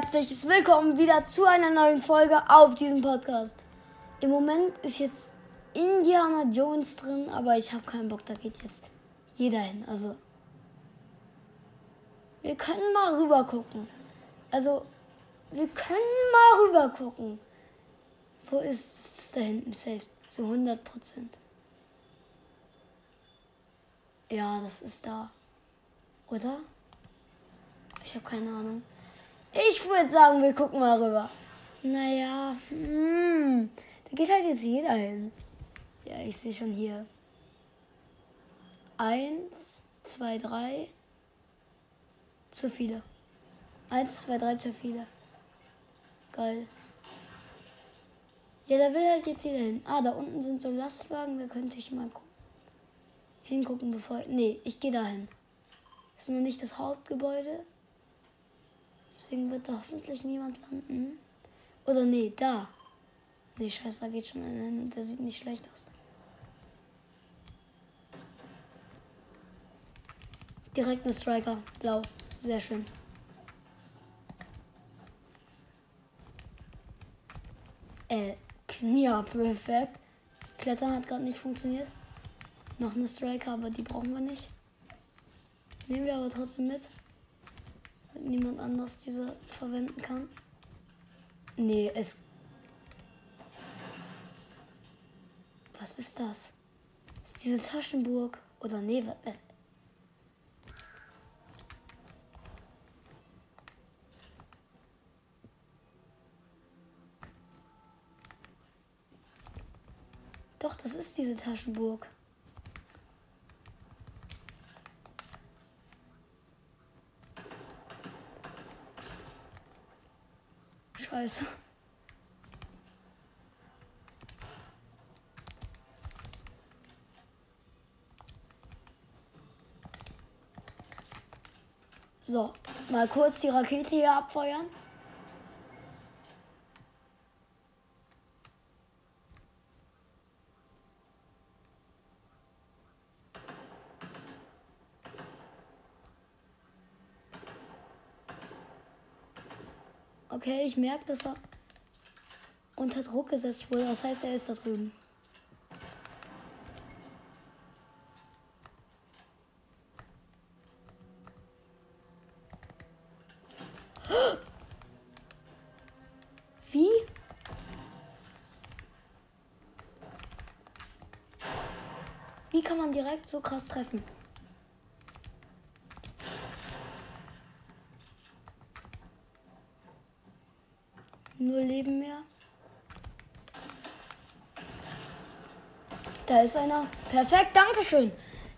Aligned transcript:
herzliches 0.00 0.48
Willkommen 0.48 0.96
wieder 0.96 1.26
zu 1.26 1.44
einer 1.44 1.68
neuen 1.68 2.00
Folge 2.00 2.42
auf 2.48 2.74
diesem 2.74 3.02
Podcast. 3.02 3.54
Im 4.20 4.30
Moment 4.30 4.78
ist 4.78 4.98
jetzt 4.98 5.30
Indiana 5.74 6.50
Jones 6.50 6.96
drin, 6.96 7.28
aber 7.28 7.58
ich 7.58 7.70
habe 7.70 7.82
keinen 7.82 8.08
Bock, 8.08 8.24
da 8.24 8.32
geht 8.32 8.62
jetzt 8.62 8.80
jeder 9.34 9.58
hin. 9.58 9.84
Also, 9.86 10.16
wir 12.40 12.56
können 12.56 12.80
mal 12.94 13.14
rüber 13.20 13.44
gucken. 13.44 13.86
Also, 14.50 14.86
wir 15.50 15.68
können 15.68 15.98
mal 16.32 16.66
rüber 16.66 16.88
gucken. 16.96 17.38
Wo 18.50 18.60
ist 18.60 19.18
es 19.18 19.30
da 19.32 19.40
hinten 19.40 19.74
safe? 19.74 20.06
Zu 20.30 20.44
100 20.44 20.82
Prozent. 20.82 21.36
Ja, 24.30 24.60
das 24.64 24.80
ist 24.80 25.04
da. 25.04 25.30
Oder? 26.30 26.56
Ich 28.02 28.14
habe 28.14 28.24
keine 28.24 28.48
Ahnung. 28.48 28.82
Ich 29.52 29.84
würde 29.84 30.08
sagen, 30.08 30.42
wir 30.42 30.54
gucken 30.54 30.78
mal 30.78 31.02
rüber. 31.02 31.28
Naja, 31.82 32.56
hm, 32.68 33.68
da 34.04 34.16
geht 34.16 34.30
halt 34.30 34.46
jetzt 34.46 34.62
jeder 34.62 34.92
hin. 34.92 35.32
Ja, 36.04 36.18
ich 36.20 36.36
sehe 36.36 36.52
schon 36.52 36.70
hier. 36.70 37.04
Eins, 38.96 39.82
zwei, 40.04 40.38
drei. 40.38 40.88
Zu 42.52 42.70
viele. 42.70 43.02
Eins, 43.88 44.22
zwei, 44.22 44.38
drei, 44.38 44.54
zu 44.54 44.72
viele. 44.72 45.06
Geil. 46.32 46.66
Ja, 48.68 48.78
da 48.78 48.94
will 48.94 49.04
halt 49.04 49.26
jetzt 49.26 49.44
jeder 49.44 49.58
hin. 49.58 49.82
Ah, 49.84 50.00
da 50.00 50.10
unten 50.10 50.44
sind 50.44 50.62
so 50.62 50.70
Lastwagen, 50.70 51.40
da 51.40 51.46
könnte 51.46 51.78
ich 51.78 51.90
mal 51.90 52.08
hingucken, 53.42 53.90
bevor. 53.90 54.22
Nee, 54.28 54.60
ich 54.62 54.78
gehe 54.78 54.92
da 54.92 55.04
hin. 55.04 55.26
Ist 56.16 56.28
noch 56.28 56.40
nicht 56.40 56.62
das 56.62 56.78
Hauptgebäude. 56.78 57.64
Deswegen 59.12 59.50
wird 59.50 59.68
da 59.68 59.72
hoffentlich 59.72 60.24
niemand 60.24 60.58
landen. 60.62 61.18
Oder 61.86 62.04
nee, 62.04 62.32
da. 62.36 62.68
Nee, 63.58 63.70
scheiße, 63.70 64.00
da 64.00 64.08
geht 64.08 64.26
schon 64.26 64.42
einer 64.42 64.64
hin 64.64 64.82
und 64.82 64.94
der 64.94 65.04
sieht 65.04 65.20
nicht 65.20 65.38
schlecht 65.42 65.64
aus. 65.72 65.84
Direkt 70.76 71.04
ein 71.04 71.12
Striker. 71.12 71.58
Blau. 71.80 72.00
Sehr 72.38 72.60
schön. 72.60 72.86
Äh, 78.08 78.34
ja, 78.80 79.22
perfekt. 79.22 79.98
Klettern 80.58 80.94
hat 80.94 81.06
gerade 81.06 81.24
nicht 81.24 81.38
funktioniert. 81.38 81.88
Noch 82.78 82.94
eine 82.94 83.06
Striker, 83.06 83.52
aber 83.52 83.70
die 83.70 83.82
brauchen 83.82 84.12
wir 84.12 84.20
nicht. 84.20 84.48
Nehmen 85.86 86.06
wir 86.06 86.14
aber 86.16 86.30
trotzdem 86.30 86.68
mit 86.68 86.88
niemand 88.20 88.60
anders 88.60 88.98
diese 88.98 89.36
verwenden 89.48 90.00
kann? 90.00 90.28
Nee, 91.56 91.90
es. 91.94 92.16
Was 95.78 95.98
ist 95.98 96.18
das? 96.18 96.52
Ist 97.24 97.44
diese 97.44 97.62
Taschenburg? 97.62 98.38
Oder 98.60 98.80
nee, 98.80 99.04
was? 99.06 99.38
Doch, 110.58 110.74
das 110.76 110.94
ist 110.94 111.16
diese 111.16 111.36
Taschenburg. 111.36 112.06
Scheiße. 121.20 121.44
So, 132.22 132.54
mal 132.88 133.06
kurz 133.06 133.40
die 133.40 133.48
Rakete 133.48 133.90
hier 133.90 134.12
abfeuern. 134.14 134.64
Okay, 150.50 150.64
ich 150.66 150.76
merke, 150.76 151.04
dass 151.04 151.24
er 151.24 151.34
unter 152.74 153.04
Druck 153.04 153.28
gesetzt 153.28 153.70
wurde. 153.70 153.84
Das 153.84 154.02
heißt, 154.02 154.24
er 154.24 154.34
ist 154.34 154.48
da 154.48 154.54
drüben. 154.54 154.90
Wie? 166.72 166.88
Wie 172.50 172.62
kann 172.62 172.78
man 172.78 172.90
direkt 172.90 173.30
so 173.30 173.38
krass 173.38 173.68
treffen? 173.68 174.02
Da 186.30 186.42
ist 186.42 186.56
einer. 186.56 186.86
Perfekt, 187.10 187.56
Dankeschön. 187.56 188.12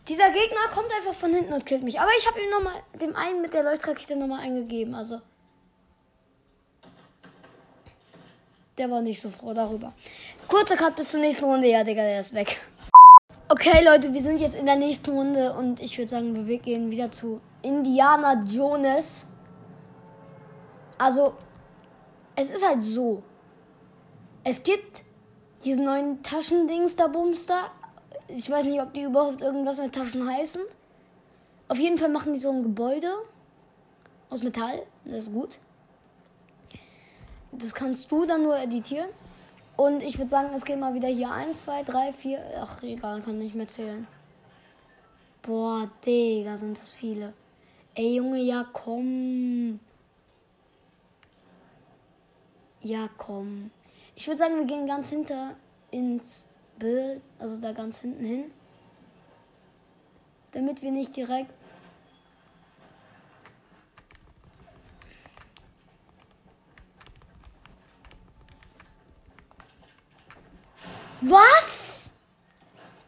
Dieser 0.07 0.31
Gegner 0.31 0.69
kommt 0.75 0.93
einfach 0.95 1.15
von 1.15 1.33
hinten 1.33 1.55
und 1.55 1.65
killt 1.65 1.83
mich. 1.83 1.99
Aber 1.99 2.11
ich 2.19 2.27
habe 2.27 2.39
ihm 2.39 2.51
nochmal, 2.51 2.75
dem 3.01 3.17
einen 3.17 3.41
mit 3.41 3.55
der 3.55 3.63
Leuchtrakete 3.63 4.15
nochmal 4.15 4.41
eingegeben. 4.41 4.95
Also. 4.95 5.23
Der 8.77 8.91
war 8.91 9.01
nicht 9.01 9.19
so 9.19 9.31
froh 9.31 9.55
darüber. 9.55 9.95
Kurzer 10.49 10.77
Cut 10.77 10.97
bis 10.97 11.13
zur 11.13 11.21
nächsten 11.21 11.47
Runde. 11.47 11.67
Ja, 11.67 11.83
Digga, 11.83 12.03
der 12.03 12.21
ist 12.21 12.35
weg. 12.35 12.61
Okay, 13.49 13.83
Leute, 13.83 14.13
wir 14.13 14.21
sind 14.21 14.39
jetzt 14.39 14.55
in 14.55 14.67
der 14.67 14.77
nächsten 14.77 15.11
Runde 15.11 15.55
und 15.55 15.81
ich 15.81 15.97
würde 15.97 16.11
sagen, 16.11 16.47
wir 16.47 16.59
gehen 16.59 16.91
wieder 16.91 17.11
zu 17.11 17.41
Indiana 17.63 18.45
Jones. 18.45 19.25
Also, 20.99 21.33
es 22.37 22.51
ist 22.51 22.69
halt 22.69 22.85
so. 22.85 23.23
Es 24.45 24.63
gibt 24.63 25.05
diesen 25.65 25.85
neuen 25.85 26.23
Taschendings 26.23 26.97
da 26.97 27.07
Bumster. 27.07 27.71
Ich 28.29 28.51
weiß 28.51 28.65
nicht, 28.65 28.81
ob 28.81 28.93
die 28.95 29.03
überhaupt 29.03 29.43
irgendwas 29.43 29.79
mit 29.79 29.95
Taschen 29.95 30.27
heißen. 30.29 30.63
Auf 31.69 31.79
jeden 31.79 31.99
Fall 31.99 32.09
machen 32.09 32.35
die 32.35 32.41
so 32.41 32.51
ein 32.51 32.63
Gebäude 32.63 33.13
aus 34.31 34.43
Metall. 34.43 34.83
Das 35.05 35.25
ist 35.25 35.33
gut. 35.33 35.59
Das 37.53 37.75
kannst 37.75 38.11
du 38.11 38.25
dann 38.25 38.43
nur 38.43 38.57
editieren. 38.57 39.09
Und 39.77 40.03
ich 40.03 40.19
würde 40.19 40.31
sagen, 40.31 40.51
es 40.55 40.65
geht 40.65 40.79
mal 40.79 40.95
wieder 40.95 41.09
hier 41.09 41.31
1, 41.31 41.65
2, 41.65 41.83
3, 41.83 42.13
4. 42.13 42.41
Ach, 42.61 42.83
egal, 42.83 43.21
kann 43.23 43.39
nicht 43.39 43.55
mehr 43.55 43.69
zählen. 43.69 44.07
Boah, 45.43 45.91
Digga, 46.05 46.57
sind 46.57 46.79
das 46.79 46.93
viele. 46.93 47.33
Ey, 47.95 48.17
Junge, 48.17 48.39
ja, 48.39 48.67
komm. 48.73 49.81
Ja, 52.81 53.09
komm. 53.17 53.71
Ich 54.15 54.27
würde 54.27 54.39
sagen, 54.39 54.57
wir 54.57 54.67
gehen 54.67 54.87
ganz 54.87 55.09
hinter 55.09 55.57
ins 55.91 56.47
Bild, 56.79 57.23
also 57.39 57.57
da 57.61 57.73
ganz 57.73 58.01
hinten 58.01 58.25
hin. 58.25 58.51
Damit 60.53 60.83
wir 60.83 60.91
nicht 60.91 61.17
direkt. 61.17 61.51
Was? 71.23 72.11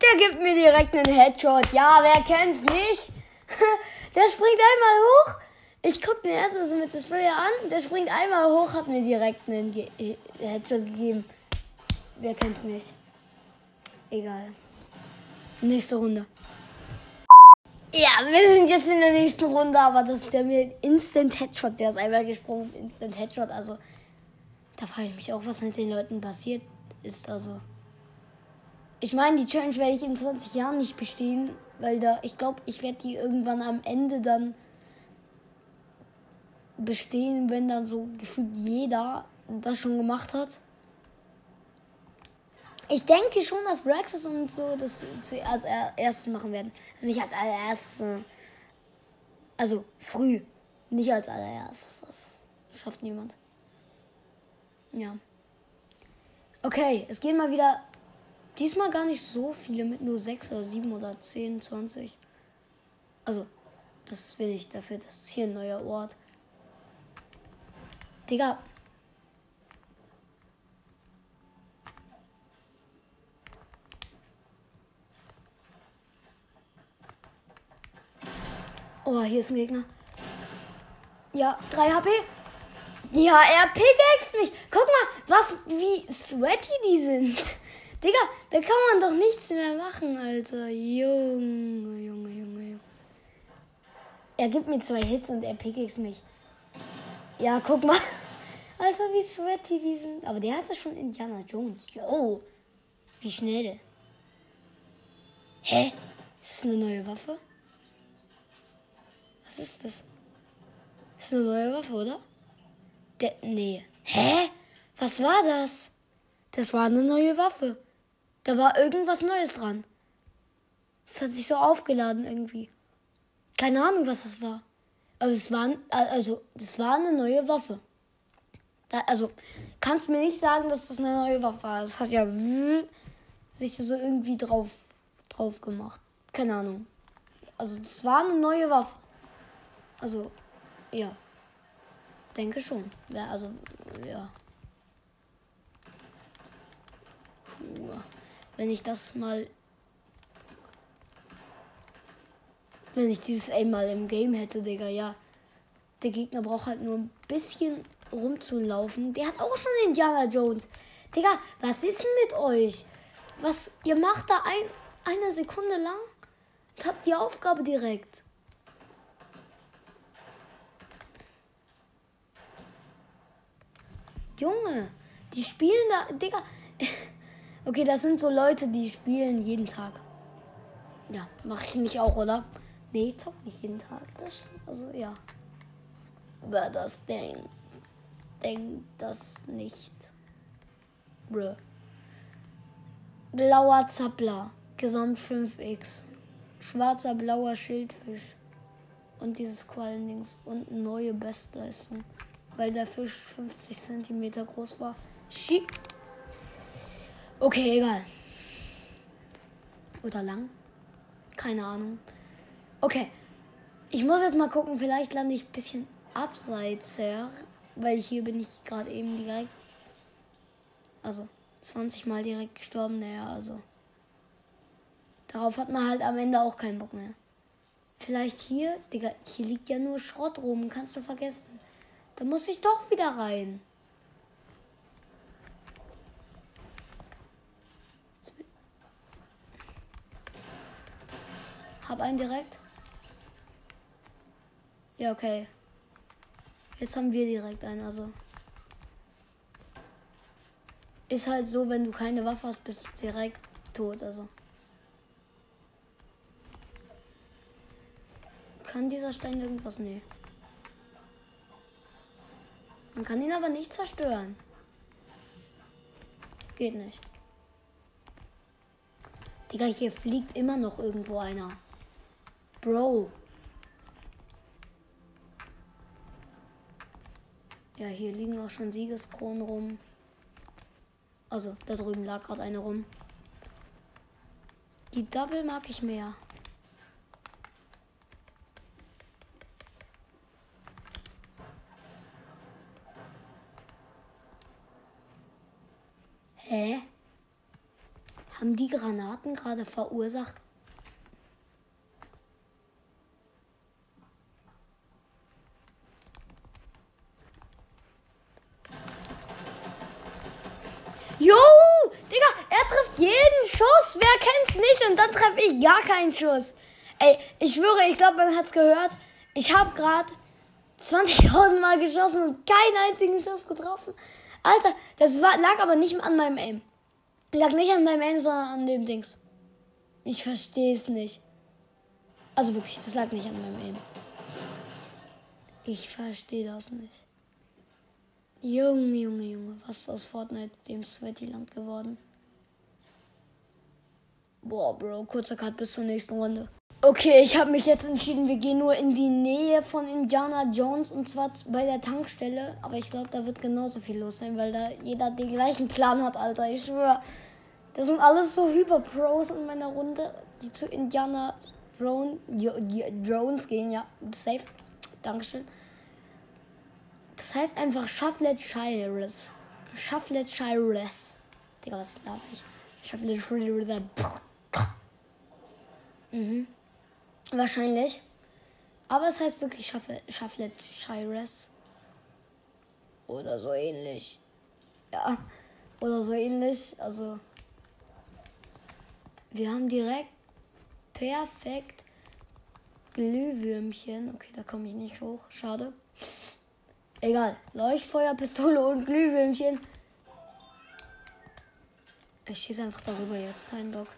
Der 0.01 0.19
gibt 0.19 0.41
mir 0.41 0.55
direkt 0.55 0.95
einen 0.95 1.15
Headshot. 1.15 1.73
Ja, 1.73 1.99
wer 2.01 2.23
kennt's 2.23 2.63
nicht? 2.63 3.11
Der 4.15 4.29
springt 4.29 4.61
einmal 4.61 5.35
hoch 5.35 5.44
ich 5.87 6.01
guck 6.01 6.23
den 6.23 6.33
erst 6.33 6.55
mal 6.55 6.67
so 6.67 6.77
mit 6.77 6.93
dem 6.93 7.01
Sprayer 7.01 7.37
an. 7.37 7.71
Der 7.71 7.81
springt 7.81 8.09
einmal 8.11 8.51
hoch, 8.51 8.73
hat 8.73 8.89
mir 8.89 9.03
direkt 9.03 9.47
einen 9.49 9.71
Ge 9.71 9.89
Headshot 10.39 10.87
gegeben. 10.87 11.25
Wer 12.17 12.35
kennt's 12.35 12.65
nicht? 12.65 12.91
Egal. 14.11 14.49
Nächste 15.61 15.97
Runde. 15.97 16.25
Ja, 17.93 18.27
wir 18.27 18.49
sind 18.49 18.69
jetzt 18.69 18.89
in 18.89 18.99
der 18.99 19.13
nächsten 19.13 19.45
Runde, 19.45 19.79
aber 19.79 20.03
das 20.03 20.23
ist 20.23 20.33
der 20.33 20.43
mir 20.43 20.75
Instant 20.81 21.39
Headshot. 21.39 21.79
Der 21.79 21.91
ist 21.91 21.99
einmal 21.99 22.25
gesprungen. 22.25 22.73
Instant 22.75 23.19
Headshot. 23.19 23.51
Also, 23.51 23.77
da 24.77 24.87
frage 24.87 25.09
ich 25.09 25.17
mich 25.17 25.33
auch, 25.33 25.43
was 25.45 25.61
mit 25.61 25.77
den 25.77 25.91
Leuten 25.91 26.21
passiert 26.21 26.63
ist. 27.03 27.29
Also, 27.29 27.61
ich 29.01 29.13
meine, 29.13 29.37
die 29.37 29.47
Challenge 29.47 29.77
werde 29.77 29.93
ich 29.93 30.03
in 30.03 30.17
20 30.17 30.55
Jahren 30.55 30.79
nicht 30.79 30.97
bestehen, 30.97 31.51
weil 31.79 32.01
da, 32.01 32.19
ich 32.23 32.39
glaube, 32.39 32.63
ich 32.65 32.83
werde 32.83 32.99
die 33.03 33.17
irgendwann 33.17 33.61
am 33.61 33.81
Ende 33.85 34.23
dann 34.23 34.55
bestehen, 36.77 37.49
wenn 37.51 37.69
dann 37.69 37.87
so 37.87 38.09
gefühlt 38.19 38.53
jeder 38.55 39.25
das 39.49 39.79
schon 39.79 39.97
gemacht 39.97 40.35
hat. 40.35 40.59
Ich 42.89 43.05
denke 43.05 43.43
schon, 43.43 43.59
dass 43.65 43.81
Brexit 43.81 44.27
und 44.27 44.51
so 44.51 44.77
das 44.77 45.05
als 45.51 45.65
erstes 45.97 46.27
machen 46.33 46.53
werden. 46.53 46.73
Nicht 47.01 47.21
als 47.21 47.33
allererstes. 47.33 48.03
Also 49.57 49.85
früh. 49.99 50.41
Nicht 50.91 51.11
als 51.13 51.29
allererstes. 51.29 52.01
Das 52.71 52.81
schafft 52.81 53.03
niemand. 53.03 53.35
Ja. 54.93 55.17
Okay, 56.63 57.07
es 57.09 57.21
gehen 57.21 57.37
mal 57.37 57.51
wieder. 57.51 57.81
Diesmal 58.59 58.91
gar 58.91 59.05
nicht 59.05 59.23
so 59.23 59.53
viele 59.53 59.85
mit 59.85 60.01
nur 60.01 60.19
6 60.19 60.53
oder 60.53 60.65
7 60.65 60.93
oder 60.93 61.21
10, 61.21 61.61
20. 61.61 62.17
Also, 63.25 63.47
das 64.05 64.39
will 64.39 64.51
ich 64.51 64.69
dafür. 64.69 64.99
Das 64.99 65.15
ist 65.15 65.29
hier 65.29 65.47
ein 65.47 65.55
neuer 65.55 65.85
Ort. 65.85 66.15
Digga. 68.29 68.59
Oh, 79.05 79.21
hier 79.23 79.41
ist 79.41 79.51
ein 79.51 79.57
Gegner. 79.57 79.85
Ja, 81.35 81.59
3 81.73 81.91
HP. 81.91 82.09
Ja, 83.13 83.39
er 83.43 83.69
pickaxt 83.69 84.35
mich. 84.41 84.51
Guck 84.71 84.87
mal, 84.87 85.39
was, 85.39 85.55
wie 85.67 86.11
sweaty 86.11 86.73
die 86.89 87.05
sind. 87.05 87.39
Digga, 88.03 88.19
da 88.51 88.61
kann 88.61 88.71
man 88.93 89.01
doch 89.01 89.17
nichts 89.17 89.51
mehr 89.51 89.77
machen, 89.77 90.17
Alter. 90.17 90.69
Junge, 90.69 91.99
Junge, 91.99 92.31
Junge, 92.31 92.61
Junge. 92.61 92.81
Er 94.39 94.49
gibt 94.49 94.69
mir 94.69 94.81
zwei 94.81 95.03
Hits 95.03 95.29
und 95.29 95.45
er 95.45 95.55
pickaxt 95.55 95.99
mich. 95.99 96.23
Ja, 97.39 97.61
guck 97.61 97.85
mal. 97.85 97.99
Alter, 98.79 99.05
wie 99.13 99.23
sweaty 99.23 99.79
die 99.79 99.99
sind. 99.99 100.25
Aber 100.27 100.41
der 100.41 100.57
hatte 100.57 100.75
schon 100.75 100.97
Indiana 100.97 101.41
Jones. 101.41 101.87
Yo. 101.95 102.43
Wie 103.21 103.31
schnell. 103.31 103.81
Hä? 105.63 105.93
Ist 106.41 106.59
das 106.59 106.65
eine 106.65 106.77
neue 106.77 107.07
Waffe? 107.07 107.39
Was 109.45 109.59
ist 109.59 109.85
das? 109.85 110.03
Das 111.17 111.27
ist 111.27 111.33
eine 111.33 111.45
neue 111.45 111.73
Waffe, 111.73 111.93
oder? 111.93 112.21
Der, 113.21 113.35
nee. 113.43 113.85
Hä? 114.03 114.51
Was 114.99 115.23
war 115.23 115.43
das? 115.43 115.91
Das 116.51 116.73
war 116.75 116.87
eine 116.87 117.03
neue 117.03 117.37
Waffe. 117.37 117.83
Da 118.45 118.59
war 118.59 118.79
irgendwas 118.79 119.23
Neues 119.23 119.55
dran. 119.55 119.85
Es 121.07 121.23
hat 121.23 121.31
sich 121.31 121.47
so 121.47 121.57
aufgeladen 121.57 122.25
irgendwie. 122.27 122.71
Keine 123.57 123.83
Ahnung, 123.83 124.07
was 124.07 124.25
das 124.25 124.43
war. 124.43 124.63
Aber 125.25 125.33
es 125.33 125.51
war, 125.51 125.71
also, 125.89 126.43
das 126.55 126.79
war 126.79 126.97
eine 126.97 127.11
neue 127.11 127.49
Waffe. 127.49 127.81
Da, 128.91 129.01
also, 129.07 129.31
kannst 129.81 130.11
mir 130.11 130.21
nicht 130.21 130.39
sagen, 130.39 130.69
dass 130.69 130.89
das 130.89 130.99
eine 130.99 131.17
neue 131.17 131.43
Waffe 131.43 131.63
war. 131.63 131.81
Das 131.81 131.99
hat 131.99 132.11
ja 132.11 132.27
sich 133.55 133.75
so 133.75 133.95
irgendwie 133.95 134.37
drauf, 134.37 134.69
drauf 135.31 135.63
gemacht. 135.63 135.99
Keine 136.31 136.57
Ahnung. 136.57 136.87
Also, 137.57 137.79
das 137.79 138.05
war 138.05 138.23
eine 138.23 138.39
neue 138.39 138.69
Waffe. 138.69 138.97
Also, 139.99 140.31
ja. 140.93 141.17
Denke 142.37 142.61
schon. 142.61 142.93
Ja, 143.09 143.29
also, 143.29 143.51
ja. 144.07 144.29
Puh. 147.47 147.89
Wenn 148.59 148.69
ich 148.69 148.83
das 148.83 149.15
mal. 149.15 149.47
Wenn 152.95 153.11
ich 153.11 153.21
dieses 153.21 153.51
einmal 153.51 153.89
im 153.91 154.07
Game 154.07 154.35
hätte, 154.35 154.63
Digga, 154.63 154.87
ja. 154.87 155.15
Der 156.03 156.11
Gegner 156.11 156.43
braucht 156.43 156.67
halt 156.67 156.83
nur 156.83 156.99
ein 156.99 157.11
bisschen 157.27 157.85
rumzulaufen. 158.13 159.13
Der 159.13 159.27
hat 159.27 159.41
auch 159.41 159.57
schon 159.57 159.73
Indiana 159.87 160.27
Jones. 160.27 160.69
Digga, 161.15 161.39
was 161.61 161.83
ist 161.83 162.03
denn 162.03 162.11
mit 162.25 162.33
euch? 162.35 162.85
Was, 163.41 163.73
ihr 163.85 163.97
macht 163.97 164.31
da 164.31 164.43
ein, 164.45 165.17
eine 165.17 165.33
Sekunde 165.33 165.77
lang 165.77 165.97
und 166.77 166.87
habt 166.87 167.07
die 167.07 167.15
Aufgabe 167.15 167.63
direkt. 167.63 168.23
Junge, 174.39 174.91
die 175.33 175.43
spielen 175.43 175.89
da, 175.91 176.13
Digga. 176.15 176.43
Okay, 177.67 177.83
das 177.83 178.03
sind 178.03 178.21
so 178.21 178.29
Leute, 178.29 178.69
die 178.69 178.91
spielen 178.91 179.41
jeden 179.41 179.67
Tag. 179.67 179.95
Ja, 181.09 181.27
mache 181.45 181.65
ich 181.65 181.75
nicht 181.77 181.99
auch, 181.99 182.15
oder? 182.15 182.45
Nee, 182.95 183.15
zock 183.15 183.35
nicht 183.45 183.61
jeden 183.61 183.79
Tag. 183.79 184.03
Das, 184.17 184.47
also, 184.67 184.89
ja. 184.91 185.13
Wer 186.49 186.71
das 186.71 187.05
denkt, 187.05 187.47
denkt 188.43 188.87
das 188.97 189.47
nicht. 189.47 189.93
Bruh. 191.29 191.57
Blauer 193.33 193.87
Zappler. 193.89 194.51
Gesamt 194.79 195.19
5x. 195.19 196.05
Schwarzer 196.59 197.15
blauer 197.15 197.55
Schildfisch. 197.55 198.35
Und 199.21 199.39
dieses 199.39 199.69
Quallendings. 199.69 200.39
Und 200.47 200.71
neue 200.71 201.13
Bestleistung 201.13 202.03
weil 202.57 202.73
der 202.73 202.87
Fisch 202.87 203.13
50 203.13 203.79
cm 203.79 204.47
groß 204.47 204.81
war. 204.81 204.95
Schick. 205.31 205.71
Okay, 207.41 207.79
egal. 207.79 208.05
Oder 210.03 210.23
lang? 210.23 210.49
Keine 211.37 211.65
Ahnung. 211.65 211.99
Okay. 212.85 213.11
Ich 213.89 214.05
muss 214.05 214.21
jetzt 214.21 214.37
mal 214.37 214.51
gucken, 214.51 214.79
vielleicht 214.79 215.15
lande 215.15 215.35
ich 215.35 215.47
ein 215.47 215.53
bisschen 215.53 215.89
abseits 216.13 216.99
her, 216.99 217.31
weil 217.77 217.97
hier 217.97 218.23
bin 218.23 218.39
ich 218.39 218.63
gerade 218.67 218.91
eben 218.91 219.17
direkt. 219.17 219.49
Also 221.03 221.27
20 221.63 222.05
Mal 222.05 222.23
direkt 222.23 222.57
gestorben, 222.57 222.99
naja, 222.99 223.33
also. 223.33 223.59
Darauf 225.29 225.57
hat 225.57 225.71
man 225.71 225.89
halt 225.89 226.03
am 226.03 226.19
Ende 226.19 226.39
auch 226.39 226.59
keinen 226.59 226.79
Bock 226.79 226.93
mehr. 226.93 227.15
Vielleicht 228.01 228.39
hier, 228.43 228.77
Digga, 228.93 229.13
hier 229.25 229.47
liegt 229.47 229.71
ja 229.71 229.79
nur 229.79 229.99
Schrott 229.99 230.39
rum, 230.41 230.69
kannst 230.69 230.95
du 230.95 231.01
vergessen. 231.01 231.59
Da 232.17 232.27
muss 232.27 232.47
ich 232.49 232.61
doch 232.61 232.91
wieder 232.91 233.17
rein. 233.17 233.63
Hab 241.89 242.03
einen 242.03 242.19
direkt. 242.19 242.59
Ja, 244.97 245.13
okay. 245.13 245.47
Jetzt 246.79 246.97
haben 246.97 247.13
wir 247.13 247.25
direkt 247.27 247.65
einen, 247.65 247.85
also. 247.85 248.11
Ist 251.09 251.27
halt 251.27 251.47
so, 251.47 251.69
wenn 251.69 251.85
du 251.85 251.91
keine 251.91 252.25
Waffe 252.25 252.47
hast, 252.47 252.65
bist 252.65 252.85
du 252.85 253.07
direkt 253.07 253.41
tot, 253.73 254.03
also. 254.03 254.29
Kann 258.65 258.91
dieser 258.91 259.13
Stein 259.13 259.41
irgendwas? 259.41 259.79
Nee. 259.79 260.03
Man 262.95 263.05
kann 263.05 263.23
ihn 263.23 263.33
aber 263.33 263.49
nicht 263.49 263.73
zerstören. 263.73 264.37
Geht 266.57 266.75
nicht. 266.75 267.01
Digga, 269.53 269.67
hier 269.67 269.93
fliegt 269.93 270.37
immer 270.37 270.57
noch 270.57 270.79
irgendwo 270.79 271.19
einer. 271.19 271.53
Bro. 272.61 273.11
Ja, 277.85 277.91
hier 277.91 278.13
liegen 278.13 278.39
auch 278.39 278.49
schon 278.49 278.73
Siegeskronen 278.73 279.43
rum. 279.43 279.79
Also, 281.29 281.55
da 281.67 281.77
drüben 281.77 282.07
lag 282.07 282.23
gerade 282.23 282.41
eine 282.41 282.57
rum. 282.57 282.87
Die 284.95 285.05
Double 285.11 285.45
mag 285.45 285.69
ich 285.69 285.83
mehr. 285.83 286.15
Hä? 296.37 296.81
Haben 298.41 298.57
die 298.57 298.69
Granaten 298.69 299.35
gerade 299.35 299.67
verursacht? 299.67 300.44
Und 314.95 315.01
dann 315.01 315.11
treffe 315.11 315.41
ich 315.41 315.61
gar 315.61 315.81
keinen 315.81 316.13
Schuss. 316.13 316.55
Ey, 317.01 317.19
ich 317.41 317.53
schwöre, 317.53 317.91
ich 317.91 317.99
glaube, 317.99 318.17
man 318.17 318.37
hat's 318.37 318.53
gehört. 318.53 318.93
Ich 319.35 319.53
habe 319.53 319.75
gerade 319.75 320.13
20.000 320.81 321.59
Mal 321.59 321.81
geschossen 321.81 322.23
und 322.23 322.47
keinen 322.47 322.89
einzigen 322.89 323.21
Schuss 323.21 323.45
getroffen. 323.45 323.93
Alter, 324.45 324.73
das 324.97 325.21
war, 325.21 325.37
lag 325.39 325.59
aber 325.61 325.75
nicht 325.75 326.01
an 326.01 326.17
meinem 326.17 326.39
Aim. 326.39 326.63
Lag 327.33 327.51
nicht 327.55 327.73
an 327.73 327.83
meinem 327.83 328.03
Aim, 328.03 328.21
sondern 328.21 328.47
an 328.47 328.67
dem 328.69 328.87
Dings. 328.87 329.19
Ich 330.05 330.23
verstehe 330.23 330.77
es 330.77 330.87
nicht. 330.87 331.21
Also 332.37 332.55
wirklich, 332.55 332.77
das 332.77 332.95
lag 332.95 333.11
nicht 333.11 333.27
an 333.27 333.43
meinem 333.43 333.71
Aim. 333.71 333.77
Ich 335.65 335.89
verstehe 335.89 336.47
das 336.47 336.71
nicht. 336.71 336.95
Junge, 338.43 338.95
Junge, 338.95 339.25
Junge, 339.25 339.61
was 339.67 339.79
ist 339.79 339.91
aus 339.91 340.07
Fortnite 340.07 340.57
dem 340.69 340.85
Sweaty-Land 340.85 341.51
geworden? 341.51 341.99
Boah, 344.47 344.79
Bro, 344.79 345.05
kurzer 345.05 345.37
Cut 345.37 345.57
bis 345.57 345.73
zur 345.73 345.85
nächsten 345.85 346.15
Runde. 346.15 346.49
Okay, 346.83 347.23
ich 347.23 347.41
habe 347.41 347.51
mich 347.51 347.65
jetzt 347.65 347.87
entschieden, 347.87 348.29
wir 348.29 348.37
gehen 348.37 348.59
nur 348.59 348.75
in 348.75 348.95
die 348.95 349.09
Nähe 349.09 349.63
von 349.63 349.89
Indiana 349.89 350.45
Jones 350.53 350.91
und 350.91 351.09
zwar 351.09 351.31
bei 351.49 351.65
der 351.65 351.81
Tankstelle. 351.81 352.59
Aber 352.61 352.75
ich 352.75 352.91
glaube, 352.91 353.09
da 353.11 353.25
wird 353.25 353.41
genauso 353.41 353.81
viel 353.81 353.99
los 353.99 354.19
sein, 354.19 354.37
weil 354.37 354.53
da 354.53 354.69
jeder 354.83 355.11
den 355.11 355.31
gleichen 355.33 355.67
Plan 355.67 356.03
hat, 356.03 356.19
Alter. 356.19 356.47
Ich 356.51 356.67
schwöre. 356.67 357.01
Das 357.73 357.87
sind 357.87 357.99
alles 357.99 358.35
so 358.35 358.49
Hyper-Pros 358.51 359.31
in 359.31 359.47
meiner 359.47 359.69
Runde, 359.69 360.13
die 360.43 360.53
zu 360.53 360.67
Indiana 360.67 361.35
Drone, 361.79 362.19
Drones 363.03 363.49
gehen. 363.49 363.73
Ja, 363.73 363.87
safe. 364.15 364.45
Dankeschön. 365.03 365.47
Das 367.17 367.35
heißt 367.35 367.57
einfach 367.57 367.89
Shufflet 367.89 368.39
Shires. 368.39 369.31
Shufflet 369.75 370.29
Shires. 370.29 371.17
Digga, 371.65 371.79
was 371.79 371.97
laber 372.05 372.21
ich? 372.31 372.45
Shufflet 372.87 373.23
Shires. 373.23 373.81
Mhm. 376.15 376.47
Wahrscheinlich. 377.33 378.01
Aber 378.87 379.09
es 379.09 379.19
heißt 379.19 379.41
wirklich 379.41 379.67
Shufflet 379.67 380.63
Shires. 380.63 381.49
Oder 383.09 383.41
so 383.41 383.53
ähnlich. 383.53 384.21
Ja. 384.93 385.19
Oder 385.81 386.03
so 386.05 386.13
ähnlich. 386.13 386.77
Also. 386.79 387.19
Wir 389.33 389.51
haben 389.51 389.69
direkt 389.69 390.13
perfekt 390.93 391.83
Glühwürmchen. 392.93 394.15
Okay, 394.15 394.31
da 394.37 394.45
komme 394.45 394.69
ich 394.69 394.75
nicht 394.75 395.01
hoch. 395.01 395.25
Schade. 395.31 395.73
Egal. 397.01 397.37
Leuchtfeuerpistole 397.55 398.65
und 398.65 398.85
Glühwürmchen. 398.85 399.59
Ich 402.29 402.39
schieße 402.39 402.63
einfach 402.63 402.83
darüber 402.83 403.17
jetzt. 403.17 403.51
Kein 403.51 403.73
Bock. 403.73 403.89